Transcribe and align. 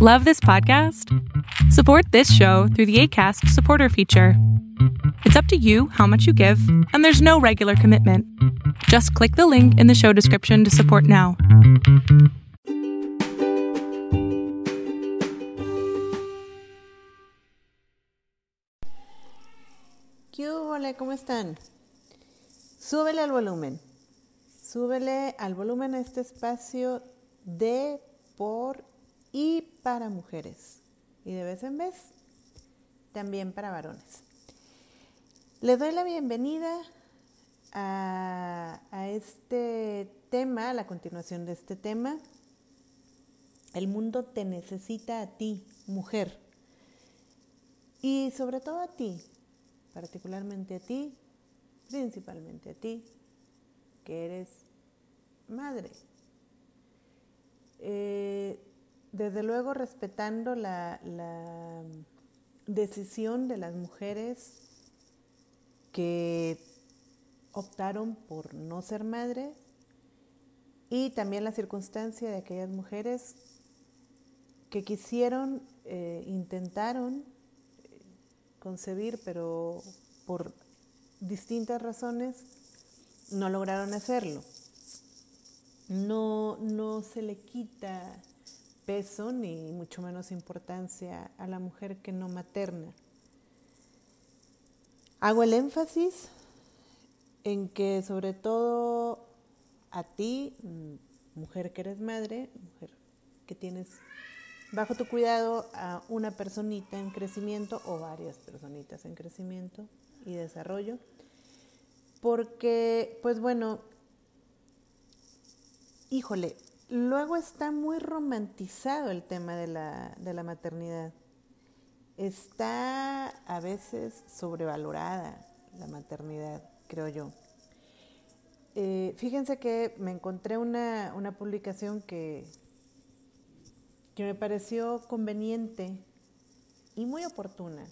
Love 0.00 0.24
this 0.24 0.38
podcast? 0.38 1.12
Support 1.72 2.12
this 2.12 2.32
show 2.32 2.68
through 2.68 2.86
the 2.86 3.00
ACAST 3.00 3.48
supporter 3.48 3.88
feature. 3.88 4.34
It's 5.24 5.34
up 5.34 5.46
to 5.46 5.56
you 5.56 5.88
how 5.88 6.06
much 6.06 6.24
you 6.24 6.32
give, 6.32 6.60
and 6.92 7.04
there's 7.04 7.20
no 7.20 7.40
regular 7.40 7.74
commitment. 7.74 8.24
Just 8.84 9.12
click 9.14 9.34
the 9.34 9.48
link 9.48 9.76
in 9.80 9.88
the 9.88 9.96
show 9.96 10.12
description 10.12 10.62
to 10.62 10.70
support 10.70 11.02
now. 11.02 11.36
Hola, 20.38 20.94
¿Cómo 20.94 21.10
están? 21.10 21.58
Súbele 22.78 23.20
al 23.20 23.32
volumen. 23.32 23.80
Súbele 24.62 25.34
al 25.40 25.54
volumen 25.54 25.96
a 25.96 25.98
este 25.98 26.20
espacio 26.20 27.02
de, 27.44 27.98
por 28.36 28.84
y 29.32 29.62
para 29.82 30.08
mujeres. 30.08 30.80
Y 31.24 31.32
de 31.32 31.44
vez 31.44 31.62
en 31.62 31.78
vez, 31.78 31.94
también 33.12 33.52
para 33.52 33.70
varones. 33.70 34.22
Les 35.60 35.78
doy 35.78 35.92
la 35.92 36.04
bienvenida 36.04 36.80
a, 37.72 38.80
a 38.90 39.08
este 39.08 40.10
tema, 40.30 40.70
a 40.70 40.74
la 40.74 40.86
continuación 40.86 41.46
de 41.46 41.52
este 41.52 41.76
tema. 41.76 42.18
El 43.74 43.88
mundo 43.88 44.24
te 44.24 44.44
necesita 44.44 45.20
a 45.20 45.26
ti, 45.26 45.64
mujer. 45.86 46.38
Y 48.00 48.32
sobre 48.36 48.60
todo 48.60 48.80
a 48.80 48.88
ti, 48.88 49.20
particularmente 49.92 50.76
a 50.76 50.80
ti, 50.80 51.12
principalmente 51.88 52.70
a 52.70 52.74
ti, 52.74 53.04
que 54.04 54.24
eres 54.24 54.48
madre. 55.48 55.90
Eh, 57.80 58.58
desde 59.12 59.42
luego 59.42 59.74
respetando 59.74 60.54
la, 60.54 61.00
la, 61.04 61.82
decisión 62.66 63.48
de 63.48 63.56
las 63.56 63.74
mujeres 63.74 64.60
que 65.90 66.58
optaron 67.52 68.14
por 68.14 68.52
no 68.52 68.82
ser 68.82 69.04
madre 69.04 69.54
y 70.90 71.10
también 71.10 71.44
la 71.44 71.52
circunstancia 71.52 72.30
de 72.30 72.36
aquellas 72.36 72.68
mujeres 72.68 73.36
que 74.68 74.84
quisieron, 74.84 75.62
eh, 75.86 76.22
intentaron 76.26 77.24
concebir, 78.58 79.18
pero 79.24 79.82
por 80.26 80.52
distintas 81.20 81.80
razones 81.80 82.36
no 83.30 83.48
lograron 83.48 83.94
hacerlo. 83.94 84.42
No, 85.88 86.58
no 86.58 87.02
se 87.02 87.22
le 87.22 87.38
quita 87.38 88.02
peso 88.88 89.32
ni 89.32 89.70
mucho 89.70 90.00
menos 90.00 90.30
importancia 90.30 91.30
a 91.36 91.46
la 91.46 91.58
mujer 91.58 91.98
que 91.98 92.10
no 92.10 92.26
materna. 92.30 92.90
Hago 95.20 95.42
el 95.42 95.52
énfasis 95.52 96.30
en 97.44 97.68
que 97.68 98.02
sobre 98.02 98.32
todo 98.32 99.28
a 99.90 100.04
ti, 100.04 100.56
mujer 101.34 101.74
que 101.74 101.82
eres 101.82 102.00
madre, 102.00 102.48
mujer 102.54 102.96
que 103.46 103.54
tienes 103.54 103.88
bajo 104.72 104.94
tu 104.94 105.06
cuidado 105.06 105.68
a 105.74 106.02
una 106.08 106.30
personita 106.30 106.98
en 106.98 107.10
crecimiento 107.10 107.82
o 107.84 107.98
varias 107.98 108.38
personitas 108.38 109.04
en 109.04 109.14
crecimiento 109.14 109.86
y 110.24 110.32
desarrollo, 110.32 110.96
porque 112.22 113.18
pues 113.20 113.38
bueno, 113.38 113.80
híjole, 116.08 116.56
luego 116.88 117.36
está 117.36 117.70
muy 117.70 117.98
romantizado 117.98 119.10
el 119.10 119.22
tema 119.22 119.56
de 119.56 119.66
la, 119.66 120.14
de 120.18 120.34
la 120.34 120.42
maternidad. 120.42 121.12
Está 122.16 123.28
a 123.28 123.60
veces 123.60 124.24
sobrevalorada 124.26 125.46
la 125.78 125.86
maternidad, 125.86 126.62
creo 126.88 127.08
yo. 127.08 127.30
Eh, 128.74 129.14
fíjense 129.16 129.58
que 129.58 129.94
me 129.98 130.10
encontré 130.10 130.58
una, 130.58 131.12
una 131.16 131.36
publicación 131.36 132.00
que, 132.00 132.44
que 134.14 134.24
me 134.24 134.34
pareció 134.34 135.00
conveniente 135.08 136.04
y 136.94 137.06
muy 137.06 137.24
oportuna. 137.24 137.84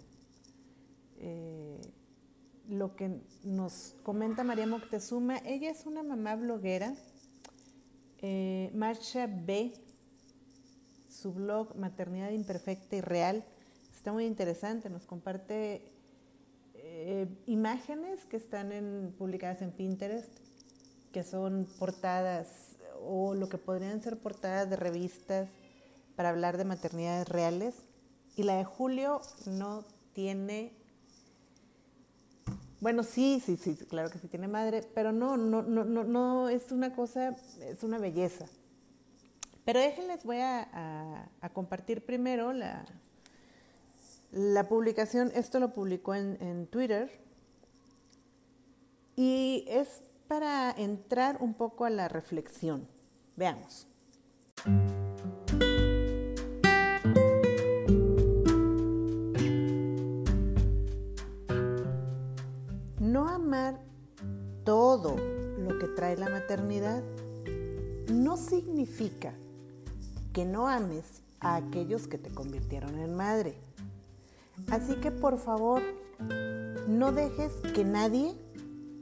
Eh, 1.19 1.81
lo 2.69 2.97
que 2.97 3.21
nos 3.45 3.95
comenta 4.03 4.43
María 4.43 4.67
Moctezuma, 4.67 5.39
ella 5.39 5.71
es 5.71 5.87
una 5.87 6.03
mamá 6.03 6.35
bloguera, 6.35 6.95
eh, 8.23 8.71
Marcha 8.75 9.27
B, 9.27 9.73
su 11.11 11.33
blog 11.33 11.77
Maternidad 11.77 12.31
Imperfecta 12.31 12.97
y 12.97 13.01
Real, 13.01 13.45
está 13.95 14.13
muy 14.13 14.27
interesante, 14.27 14.91
nos 14.91 15.07
comparte 15.07 15.83
eh, 16.75 17.27
imágenes 17.47 18.25
que 18.27 18.37
están 18.37 18.73
en, 18.73 19.15
publicadas 19.19 19.63
en 19.63 19.73
Pinterest, 19.73 20.31
que 21.13 21.23
son 21.23 21.67
portadas 21.79 22.77
o 23.03 23.35
lo 23.35 23.49
que 23.49 23.59
podrían 23.59 24.01
ser 24.01 24.19
portadas 24.19 24.69
de 24.71 24.77
revistas 24.77 25.49
para 26.15 26.31
hablar 26.31 26.57
de 26.57 26.65
maternidades 26.65 27.29
reales. 27.29 27.75
Y 28.37 28.43
la 28.43 28.57
de 28.57 28.65
Julio 28.65 29.21
no 29.47 29.85
tiene, 30.13 30.73
bueno, 32.81 33.03
sí, 33.03 33.43
sí, 33.45 33.57
sí, 33.57 33.77
claro 33.87 34.11
que 34.11 34.19
sí 34.19 34.29
tiene 34.29 34.49
madre, 34.49 34.83
pero 34.95 35.13
no, 35.13 35.37
no, 35.37 35.63
no, 35.63 35.85
no, 35.85 36.05
no 36.05 36.49
es 36.49 36.73
una 36.73 36.95
cosa, 36.95 37.35
es 37.61 37.83
una 37.83 37.99
belleza. 37.99 38.47
Pero 39.65 39.81
déjenles, 39.81 40.25
voy 40.25 40.39
a, 40.39 41.29
a, 41.41 41.49
compartir 41.51 42.05
primero 42.05 42.53
la, 42.53 42.85
la 44.31 44.69
publicación, 44.69 45.33
esto 45.35 45.59
lo 45.59 45.73
publicó 45.73 46.15
en, 46.15 46.37
en 46.41 46.67
Twitter, 46.67 47.11
y 49.17 49.65
es 49.67 50.03
para 50.29 50.71
entrar 50.71 51.39
un 51.41 51.55
poco 51.55 51.85
a 51.85 51.91
la 51.91 52.09
reflexión. 52.09 52.87
Veamos. 53.37 53.87
Todo 64.65 65.17
lo 65.17 65.79
que 65.79 65.87
trae 65.87 66.17
la 66.17 66.29
maternidad 66.29 67.01
no 68.09 68.37
significa 68.37 69.35
que 70.33 70.45
no 70.45 70.67
ames 70.67 71.23
a 71.39 71.55
aquellos 71.55 72.09
que 72.09 72.19
te 72.19 72.31
convirtieron 72.31 72.99
en 72.99 73.15
madre. 73.15 73.55
Así 74.69 74.97
que 74.97 75.13
por 75.13 75.39
favor, 75.39 75.81
no 76.89 77.13
dejes 77.13 77.53
que 77.73 77.85
nadie 77.85 78.35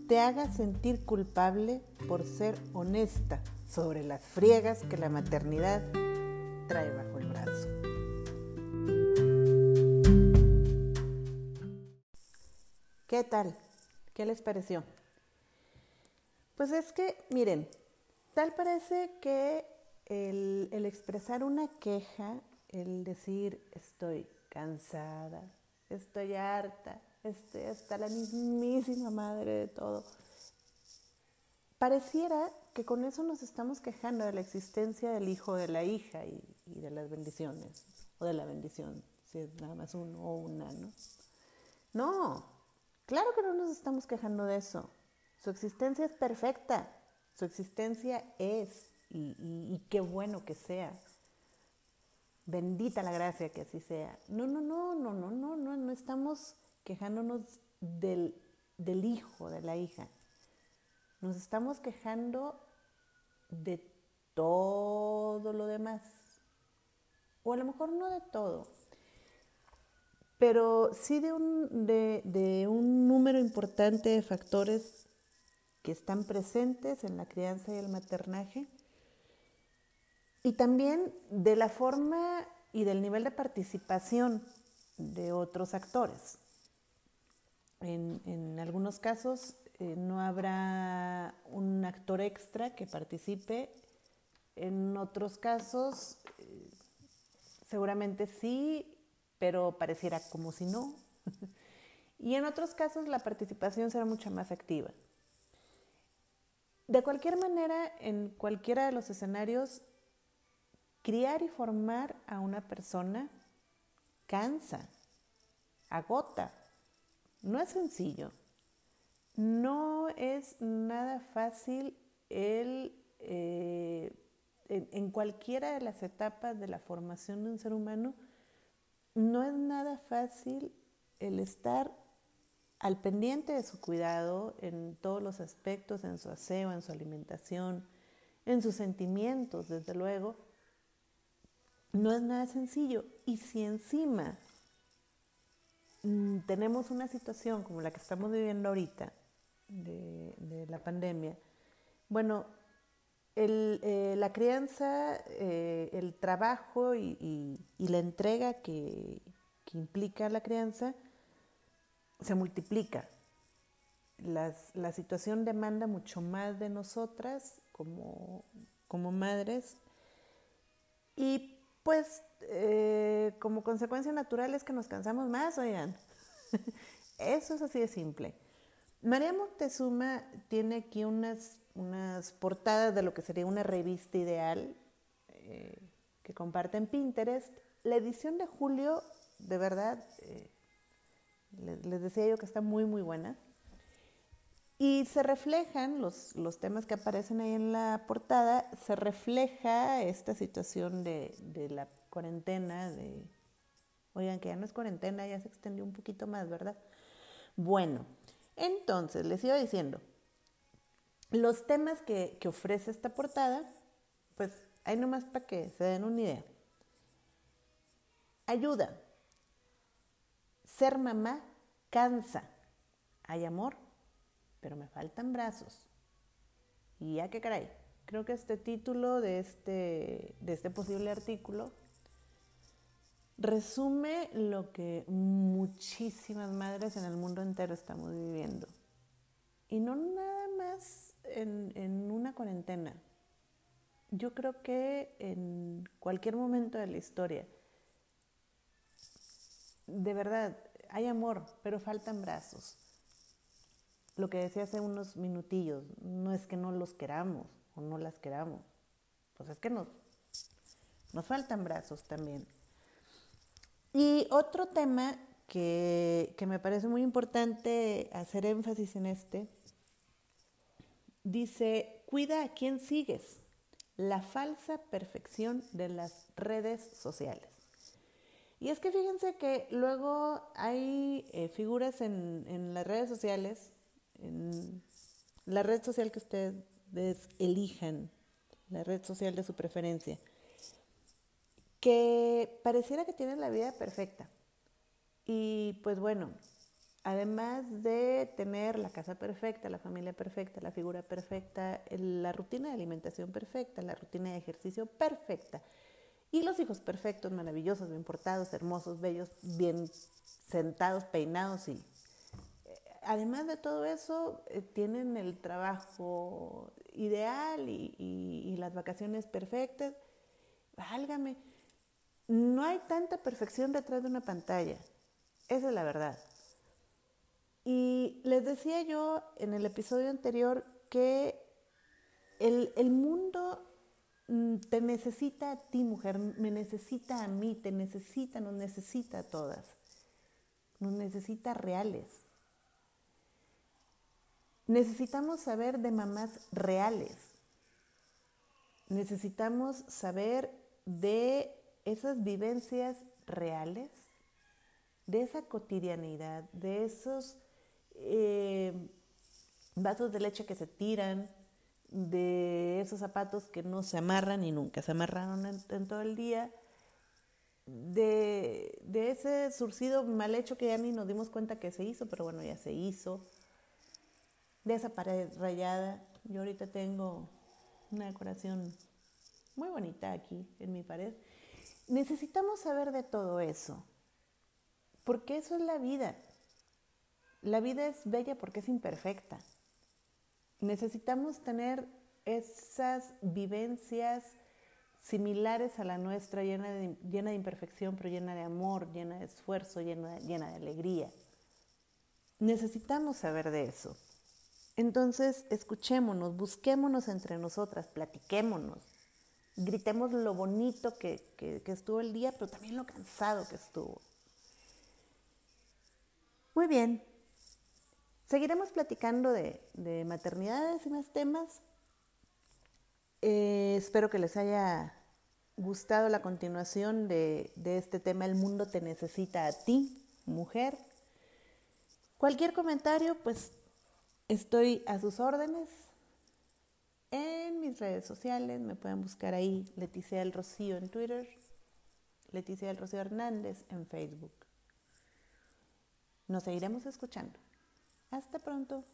te 0.08 0.20
haga 0.20 0.52
sentir 0.52 1.06
culpable 1.06 1.80
por 2.06 2.24
ser 2.24 2.54
honesta 2.74 3.40
sobre 3.66 4.04
las 4.04 4.22
friegas 4.22 4.82
que 4.90 4.98
la 4.98 5.08
maternidad 5.08 5.82
trae 6.68 6.94
bajo 6.94 7.18
el 7.18 7.28
brazo. 7.28 7.68
¿Qué 13.06 13.24
tal? 13.24 13.56
¿Qué 14.14 14.24
les 14.24 14.40
pareció? 14.40 14.84
Pues 16.56 16.70
es 16.70 16.92
que, 16.92 17.16
miren, 17.30 17.68
tal 18.32 18.54
parece 18.54 19.10
que 19.20 19.66
el, 20.06 20.68
expresar 20.86 21.42
una 21.42 21.66
queja, 21.80 22.40
el 22.68 23.02
decir 23.02 23.60
estoy 23.72 24.28
cansada, 24.48 25.42
estoy 25.90 26.34
harta, 26.34 27.00
estoy 27.24 27.62
hasta 27.62 27.98
la 27.98 28.08
mismísima 28.08 29.10
madre 29.10 29.50
de 29.50 29.68
todo, 29.68 30.04
pareciera 31.78 32.52
que 32.72 32.84
con 32.84 33.04
eso 33.04 33.24
nos 33.24 33.42
estamos 33.42 33.80
quejando 33.80 34.24
de 34.24 34.32
la 34.32 34.40
existencia 34.40 35.10
del 35.10 35.28
hijo 35.28 35.56
de 35.56 35.68
la 35.68 35.82
hija 35.82 36.24
y, 36.24 36.40
y 36.66 36.80
de 36.80 36.90
las 36.92 37.10
bendiciones, 37.10 37.84
o 38.18 38.24
de 38.24 38.34
la 38.34 38.44
bendición, 38.44 39.02
si 39.24 39.38
es 39.38 39.54
nada 39.60 39.74
más 39.74 39.92
uno 39.94 40.22
o 40.22 40.36
una, 40.36 40.70
¿no? 40.70 40.92
No, 41.92 42.53
claro 43.06 43.32
que 43.34 43.42
no 43.42 43.54
nos 43.54 43.70
estamos 43.70 44.06
quejando 44.06 44.44
de 44.44 44.56
eso. 44.56 44.90
Su 45.38 45.50
existencia 45.50 46.06
es 46.06 46.12
perfecta, 46.12 46.88
su 47.34 47.44
existencia 47.44 48.24
es, 48.38 48.92
y, 49.10 49.78
qué 49.90 50.00
bueno 50.00 50.44
que 50.44 50.54
sea. 50.54 50.98
Bendita 52.46 53.02
la 53.02 53.12
gracia 53.12 53.50
que 53.50 53.62
así 53.62 53.80
sea. 53.80 54.18
No, 54.28 54.46
no, 54.46 54.60
no, 54.60 54.94
no, 54.94 55.12
no, 55.12 55.30
no, 55.30 55.56
no, 55.56 55.76
no 55.76 55.92
estamos 55.92 56.56
quejándonos 56.84 57.60
del, 57.80 58.40
del 58.78 59.04
hijo, 59.04 59.50
de 59.50 59.62
la 59.62 59.76
hija. 59.76 60.08
Nos 61.20 61.36
estamos 61.36 61.80
quejando 61.80 62.60
de 63.50 63.78
todo 64.34 65.52
lo 65.52 65.66
demás. 65.66 66.02
O 67.42 67.52
a 67.52 67.56
lo 67.56 67.64
mejor 67.64 67.92
no 67.92 68.08
de 68.08 68.20
todo, 68.20 68.66
pero 70.38 70.90
sí 70.92 71.20
de 71.20 71.32
un, 71.32 71.86
de, 71.86 72.22
de 72.24 72.68
un 72.68 73.08
número 73.08 73.38
importante 73.38 74.08
de 74.08 74.22
factores 74.22 75.08
que 75.82 75.92
están 75.92 76.24
presentes 76.24 77.04
en 77.04 77.16
la 77.16 77.26
crianza 77.26 77.72
y 77.72 77.76
el 77.76 77.88
maternaje. 77.88 78.66
Y 80.42 80.52
también 80.52 81.14
de 81.30 81.56
la 81.56 81.68
forma 81.68 82.46
y 82.72 82.84
del 82.84 83.00
nivel 83.00 83.24
de 83.24 83.30
participación 83.30 84.42
de 84.96 85.32
otros 85.32 85.74
actores. 85.74 86.38
En, 87.80 88.58
algunos 88.58 88.98
casos 88.98 89.56
eh, 89.78 89.94
no 89.96 90.20
habrá 90.20 91.34
un 91.50 91.84
actor 91.84 92.20
extra 92.20 92.74
que 92.74 92.86
participe, 92.86 93.70
en 94.56 94.96
otros 94.96 95.36
casos 95.36 96.16
eh, 96.38 96.70
seguramente 97.68 98.26
sí, 98.26 98.93
pero 99.38 99.78
pareciera 99.78 100.20
como 100.30 100.52
si 100.52 100.64
no. 100.64 100.94
y 102.18 102.34
en 102.34 102.44
otros 102.44 102.74
casos 102.74 103.08
la 103.08 103.18
participación 103.18 103.90
será 103.90 104.04
mucho 104.04 104.30
más 104.30 104.50
activa. 104.52 104.90
De 106.86 107.02
cualquier 107.02 107.36
manera, 107.36 107.92
en 108.00 108.28
cualquiera 108.28 108.86
de 108.86 108.92
los 108.92 109.08
escenarios, 109.08 109.82
criar 111.02 111.42
y 111.42 111.48
formar 111.48 112.14
a 112.26 112.40
una 112.40 112.60
persona 112.60 113.30
cansa, 114.26 114.88
agota. 115.88 116.52
No 117.42 117.60
es 117.60 117.70
sencillo. 117.70 118.32
No 119.36 120.08
es 120.10 120.56
nada 120.60 121.20
fácil 121.20 121.96
el, 122.30 122.94
eh, 123.20 124.12
en, 124.68 125.10
cualquiera 125.10 125.72
de 125.72 125.80
las 125.80 126.02
etapas 126.02 126.58
de 126.58 126.68
la 126.68 126.78
formación 126.78 127.44
de 127.44 127.50
un 127.50 127.58
ser 127.58 127.72
humano, 127.72 128.14
no 129.14 129.42
es 129.42 129.54
nada 129.54 129.98
fácil 130.08 130.72
el 131.20 131.40
estar 131.40 131.92
al 132.78 133.00
pendiente 133.00 133.52
de 133.52 133.62
su 133.62 133.80
cuidado 133.80 134.54
en 134.60 134.96
todos 135.00 135.22
los 135.22 135.40
aspectos, 135.40 136.04
en 136.04 136.18
su 136.18 136.28
aseo, 136.30 136.72
en 136.72 136.82
su 136.82 136.92
alimentación, 136.92 137.86
en 138.44 138.60
sus 138.60 138.74
sentimientos, 138.74 139.68
desde 139.68 139.94
luego, 139.94 140.36
no 141.92 142.12
es 142.12 142.20
nada 142.20 142.46
sencillo. 142.46 143.04
Y 143.24 143.38
si 143.38 143.62
encima 143.62 144.36
mm, 146.02 146.40
tenemos 146.40 146.90
una 146.90 147.08
situación 147.08 147.62
como 147.62 147.80
la 147.80 147.90
que 147.90 148.00
estamos 148.00 148.30
viviendo 148.30 148.68
ahorita, 148.68 149.12
de, 149.68 150.66
la 150.68 150.78
pandemia, 150.78 151.36
bueno, 152.08 152.46
eh, 153.36 154.14
la 154.16 154.32
crianza, 154.32 155.16
eh, 155.26 155.90
el 155.92 156.14
trabajo 156.14 156.94
y, 156.94 157.58
la 157.78 157.98
entrega 157.98 158.54
que, 158.54 159.20
implica 159.72 160.28
la 160.28 160.40
crianza 160.40 160.94
se 162.20 162.36
multiplica. 162.36 163.08
la 164.18 164.92
situación 164.92 165.44
demanda 165.44 165.88
mucho 165.88 166.20
más 166.20 166.60
de 166.60 166.68
nosotras 166.68 167.60
como, 167.72 168.44
como 168.86 169.10
madres 169.10 169.76
y 171.16 171.58
pues 171.82 172.22
eh, 172.40 173.34
como 173.38 173.62
consecuencia 173.62 174.12
natural 174.12 174.54
es 174.54 174.64
que 174.64 174.72
nos 174.72 174.88
cansamos 174.88 175.28
más, 175.28 175.58
oigan. 175.58 175.94
Eso 177.18 177.54
es 177.54 177.62
así 177.62 177.78
de 177.78 177.88
simple. 177.88 178.34
María 179.02 179.32
Moctezuma 179.32 180.24
tiene 180.48 180.76
aquí 180.76 181.04
unas, 181.04 181.58
unas 181.74 182.32
portadas 182.32 182.94
de 182.94 183.02
lo 183.02 183.14
que 183.14 183.22
sería 183.22 183.46
una 183.46 183.62
revista 183.62 184.18
ideal 184.18 184.76
eh, 185.28 185.78
que 186.22 186.34
comparte 186.34 186.76
en 186.76 186.86
Pinterest. 186.86 187.52
La 187.82 187.96
edición 187.96 188.38
de 188.38 188.46
julio, 188.46 189.02
de 189.38 189.58
verdad, 189.58 190.02
eh, 190.22 190.48
les 191.84 192.00
decía 192.00 192.26
yo 192.26 192.38
que 192.38 192.46
está 192.46 192.60
muy, 192.60 192.84
muy 192.86 193.02
buena. 193.02 193.36
Y 194.78 195.04
se 195.06 195.22
reflejan 195.22 196.00
los, 196.00 196.34
los, 196.34 196.58
temas 196.58 196.84
que 196.84 196.94
aparecen 196.94 197.40
ahí 197.40 197.52
en 197.52 197.72
la 197.72 198.04
portada, 198.08 198.68
se 198.76 198.96
refleja 198.96 200.02
esta 200.02 200.34
situación 200.34 201.04
de, 201.04 201.34
de, 201.38 201.68
la 201.68 201.88
cuarentena, 202.10 202.90
de, 202.90 203.24
oigan, 204.14 204.40
que 204.40 204.48
ya 204.48 204.56
no 204.56 204.64
es 204.64 204.72
cuarentena, 204.72 205.28
ya 205.28 205.40
se 205.40 205.46
extendió 205.46 205.84
un 205.84 205.92
poquito 205.92 206.26
más, 206.26 206.48
¿verdad? 206.48 206.76
Bueno, 207.54 208.04
entonces 208.56 209.24
les 209.24 209.44
iba 209.44 209.54
diciendo, 209.54 210.00
los 211.30 211.66
temas 211.66 212.02
que, 212.02 212.38
ofrece 212.46 212.90
esta 212.90 213.14
portada, 213.14 213.70
pues 214.36 214.50
hay 214.84 214.96
nomás 214.96 215.24
para 215.24 215.46
que 215.46 215.70
se 215.70 215.84
den 215.84 216.04
una 216.04 216.20
idea. 216.20 216.44
Ayuda. 218.46 219.00
Ser 220.64 220.98
mamá 220.98 221.40
cansa. 221.90 222.50
Hay 223.26 223.44
amor 223.44 223.76
pero 224.64 224.76
me 224.76 224.88
faltan 224.88 225.34
brazos. 225.34 225.84
Y 226.98 227.16
ya 227.16 227.28
que 227.28 227.42
caray, 227.42 227.70
creo 228.06 228.24
que 228.24 228.32
este 228.32 228.56
título 228.56 229.20
de 229.20 229.38
este, 229.38 230.34
de 230.40 230.52
este 230.54 230.70
posible 230.70 231.10
artículo 231.10 231.70
resume 233.36 234.30
lo 234.32 234.72
que 234.72 235.04
muchísimas 235.06 236.56
madres 236.56 236.96
en 236.96 237.04
el 237.04 237.14
mundo 237.14 237.42
entero 237.42 237.74
estamos 237.74 238.10
viviendo. 238.10 238.66
Y 239.68 239.80
no 239.80 239.96
nada 239.96 240.48
más 240.56 241.13
en, 241.24 241.72
en 241.74 242.10
una 242.10 242.34
cuarentena. 242.34 242.94
Yo 244.10 244.34
creo 244.34 244.62
que 244.62 245.14
en 245.18 245.88
cualquier 245.98 246.36
momento 246.36 246.78
de 246.78 246.86
la 246.86 246.96
historia, 246.96 247.46
de 249.86 250.14
verdad, 250.14 250.56
hay 250.90 251.06
amor, 251.06 251.44
pero 251.62 251.78
faltan 251.78 252.22
brazos 252.22 252.76
lo 254.16 254.30
que 254.30 254.38
decía 254.38 254.62
hace 254.62 254.80
unos 254.80 255.16
minutillos, 255.16 255.84
no 256.00 256.32
es 256.32 256.46
que 256.46 256.56
no 256.56 256.70
los 256.72 256.94
queramos 256.94 257.46
o 257.74 257.80
no 257.80 257.98
las 257.98 258.18
queramos, 258.18 258.60
pues 259.36 259.48
es 259.48 259.58
que 259.58 259.70
nos, 259.70 259.88
nos 261.12 261.26
faltan 261.26 261.64
brazos 261.64 262.04
también. 262.04 262.46
Y 263.92 264.26
otro 264.30 264.66
tema 264.66 265.16
que, 265.48 266.34
que 266.36 266.46
me 266.46 266.58
parece 266.58 266.88
muy 266.88 267.02
importante 267.02 268.08
hacer 268.12 268.46
énfasis 268.46 268.96
en 268.96 269.06
este, 269.06 269.48
dice, 271.24 272.02
cuida 272.06 272.44
a 272.44 272.54
quien 272.54 272.78
sigues, 272.78 273.38
la 273.96 274.22
falsa 274.22 274.78
perfección 274.90 275.64
de 275.72 275.88
las 275.88 276.26
redes 276.36 276.90
sociales. 276.96 277.48
Y 278.60 278.70
es 278.70 278.78
que 278.78 278.92
fíjense 278.92 279.36
que 279.36 279.66
luego 279.70 280.40
hay 280.54 281.28
eh, 281.32 281.48
figuras 281.48 282.00
en, 282.00 282.46
en 282.48 282.72
las 282.72 282.86
redes 282.86 283.08
sociales 283.08 283.70
en 284.20 284.82
la 285.46 285.62
red 285.62 285.82
social 285.82 286.10
que 286.10 286.18
ustedes 286.18 287.28
elijan, 287.38 288.10
la 288.70 288.84
red 288.84 289.04
social 289.04 289.34
de 289.34 289.44
su 289.44 289.54
preferencia, 289.54 290.18
que 291.80 292.60
pareciera 292.62 293.04
que 293.04 293.12
tienen 293.12 293.40
la 293.40 293.50
vida 293.50 293.72
perfecta. 293.72 294.28
Y 295.26 295.78
pues 295.82 295.98
bueno, 295.98 296.30
además 297.04 297.64
de 297.82 298.28
tener 298.36 298.78
la 298.78 298.90
casa 298.90 299.14
perfecta, 299.14 299.70
la 299.70 299.78
familia 299.78 300.12
perfecta, 300.12 300.60
la 300.60 300.72
figura 300.72 301.02
perfecta, 301.02 301.82
la 301.90 302.32
rutina 302.32 302.68
de 302.68 302.74
alimentación 302.74 303.30
perfecta, 303.30 303.82
la 303.82 303.94
rutina 303.94 304.32
de 304.32 304.38
ejercicio 304.38 304.86
perfecta, 304.86 305.62
y 306.32 306.42
los 306.42 306.58
hijos 306.58 306.80
perfectos, 306.80 307.30
maravillosos, 307.30 307.88
bien 307.88 308.02
portados, 308.02 308.52
hermosos, 308.52 309.00
bellos, 309.00 309.30
bien 309.42 309.88
sentados, 310.48 311.04
peinados 311.04 311.68
y 311.68 311.84
además 313.04 313.46
de 313.46 313.56
todo 313.56 313.84
eso, 313.84 314.42
eh, 314.48 314.60
tienen 314.62 315.16
el 315.16 315.38
trabajo 315.38 316.72
ideal 316.92 317.68
y, 317.68 318.54
las 318.58 318.72
vacaciones 318.72 319.26
perfectas. 319.26 319.94
Válgame, 320.76 321.36
no 322.28 322.62
hay 322.62 322.78
tanta 322.88 323.18
perfección 323.18 323.72
detrás 323.72 324.02
de 324.02 324.08
una 324.08 324.20
pantalla. 324.20 324.78
Esa 325.48 325.68
es 325.68 325.74
la 325.74 325.84
verdad. 325.84 326.18
Y 327.64 328.20
les 328.24 328.44
decía 328.44 328.82
yo 328.82 329.22
en 329.36 329.54
el 329.54 329.64
episodio 329.64 330.10
anterior 330.10 330.64
que 330.90 331.40
el, 332.38 332.72
el 332.76 332.90
mundo 332.90 333.62
mm, 334.28 334.56
te 334.68 334.80
necesita 334.80 335.52
a 335.52 335.56
ti, 335.56 335.82
mujer, 335.82 336.18
me 336.18 336.50
necesita 336.50 337.24
a 337.24 337.28
mí, 337.28 337.54
te 337.54 337.72
necesita, 337.72 338.40
nos 338.40 338.52
necesita 338.52 339.20
a 339.20 339.22
todas. 339.22 339.64
Nos 340.78 340.92
necesita 340.92 341.54
reales. 341.54 342.24
Necesitamos 344.66 345.40
saber 345.40 345.78
de 345.78 345.90
mamás 345.90 346.30
reales. 346.52 347.16
Necesitamos 348.88 349.84
saber 349.88 350.50
de 350.84 351.54
esas 351.84 352.22
vivencias 352.22 352.98
reales, 353.26 353.90
de 355.06 355.22
esa 355.22 355.42
cotidianidad, 355.42 356.44
de 356.52 356.84
esos 356.84 357.36
eh, 357.94 358.72
vasos 359.74 360.12
de 360.12 360.20
leche 360.20 360.46
que 360.46 360.54
se 360.54 360.66
tiran, 360.66 361.30
de 361.90 362.80
esos 362.80 362.98
zapatos 362.98 363.48
que 363.48 363.62
no 363.62 363.82
se 363.82 363.98
amarran 363.98 364.42
y 364.42 364.50
nunca 364.50 364.82
se 364.82 364.90
amarraron 364.90 365.46
en, 365.46 365.86
todo 365.86 366.02
el 366.02 366.16
día, 366.16 366.50
de, 367.66 368.78
de, 368.82 369.10
ese 369.10 369.50
surcido 369.52 370.02
mal 370.02 370.34
hecho 370.34 370.58
que 370.58 370.66
ya 370.66 370.76
ni 370.76 370.90
nos 370.90 371.06
dimos 371.06 371.30
cuenta 371.30 371.60
que 371.60 371.70
se 371.70 371.84
hizo, 371.84 372.08
pero 372.08 372.24
bueno, 372.24 372.42
ya 372.42 372.56
se 372.56 372.72
hizo, 372.72 373.24
de 374.64 374.74
esa 374.74 374.88
pared 374.90 375.28
rayada. 375.38 376.02
Yo 376.24 376.40
ahorita 376.40 376.66
tengo 376.66 377.28
una 377.90 378.06
decoración 378.06 378.74
muy 379.56 379.68
bonita 379.68 380.12
aquí 380.12 380.48
en 380.58 380.72
mi 380.72 380.82
pared. 380.82 381.14
necesitamos 381.86 382.60
saber 382.60 382.92
de 382.92 383.02
todo 383.02 383.40
eso, 383.40 383.84
porque 385.04 385.36
eso 385.36 385.54
es 385.54 385.62
la 385.62 385.78
vida. 385.78 386.16
La 387.44 387.60
vida 387.60 387.86
es 387.86 388.00
bella 388.04 388.34
porque 388.34 388.58
es 388.58 388.68
imperfecta. 388.68 389.38
Necesitamos 390.60 391.44
tener 391.44 391.86
esas 392.24 393.04
vivencias 393.20 394.24
similares 394.98 395.78
a 395.78 395.84
la 395.84 395.98
nuestra, 395.98 396.42
llena 396.42 396.70
de, 396.72 397.34
imperfección, 397.34 397.94
pero 397.94 398.08
llena 398.08 398.34
de 398.34 398.42
amor, 398.42 398.90
llena 398.92 399.18
de 399.18 399.26
esfuerzo, 399.26 399.80
llena 399.80 400.18
de 400.18 400.56
alegría. 400.56 401.12
Necesitamos 402.40 403.18
saber 403.18 403.52
de 403.52 403.64
eso. 403.64 403.96
Entonces, 404.76 405.44
escuchémonos, 405.50 406.36
busquémonos 406.36 407.08
entre 407.08 407.38
nosotras, 407.38 407.86
platiquémonos, 407.86 408.78
gritemos 409.56 410.12
lo 410.12 410.34
bonito 410.34 410.98
que, 410.98 411.22
estuvo 411.66 412.00
el 412.00 412.12
día, 412.12 412.32
pero 412.32 412.48
también 412.48 412.76
lo 412.76 412.84
cansado 412.84 413.46
que 413.48 413.54
estuvo. 413.54 414.00
Muy 416.54 416.66
bien, 416.66 417.04
seguiremos 418.34 418.70
platicando 418.70 419.30
de, 419.30 420.04
maternidades 420.08 420.84
y 420.86 420.90
más 420.90 421.06
temas. 421.12 421.60
Eh, 423.22 423.76
espero 423.78 424.10
que 424.10 424.18
les 424.18 424.36
haya 424.36 424.92
gustado 425.56 426.08
la 426.08 426.20
continuación 426.20 427.06
de, 427.06 427.52
de 427.54 427.78
este 427.78 428.00
tema 428.00 428.26
El 428.26 428.34
mundo 428.34 428.66
te 428.66 428.80
necesita 428.80 429.46
a 429.46 429.52
ti, 429.52 430.04
mujer. 430.26 430.76
Cualquier 432.18 432.54
comentario, 432.54 433.16
pues 433.22 433.52
estoy 434.26 434.82
a 434.88 434.98
sus 434.98 435.20
órdenes 435.20 435.70
en 437.12 437.60
mis 437.60 437.78
redes 437.78 438.04
sociales. 438.04 438.60
Me 438.60 438.74
pueden 438.74 439.00
buscar 439.00 439.32
ahí 439.32 439.72
Leticia 439.76 440.18
del 440.18 440.32
Rocío 440.32 440.76
en 440.76 440.88
Twitter, 440.88 441.28
Leticia 442.32 442.66
del 442.66 442.78
Rocío 442.78 443.00
Hernández 443.00 443.64
en 443.68 443.86
Facebook. 443.86 444.34
Nos 446.26 446.42
seguiremos 446.42 446.84
escuchando. 446.84 447.43
Hasta 448.10 448.38
pronto. 448.38 448.84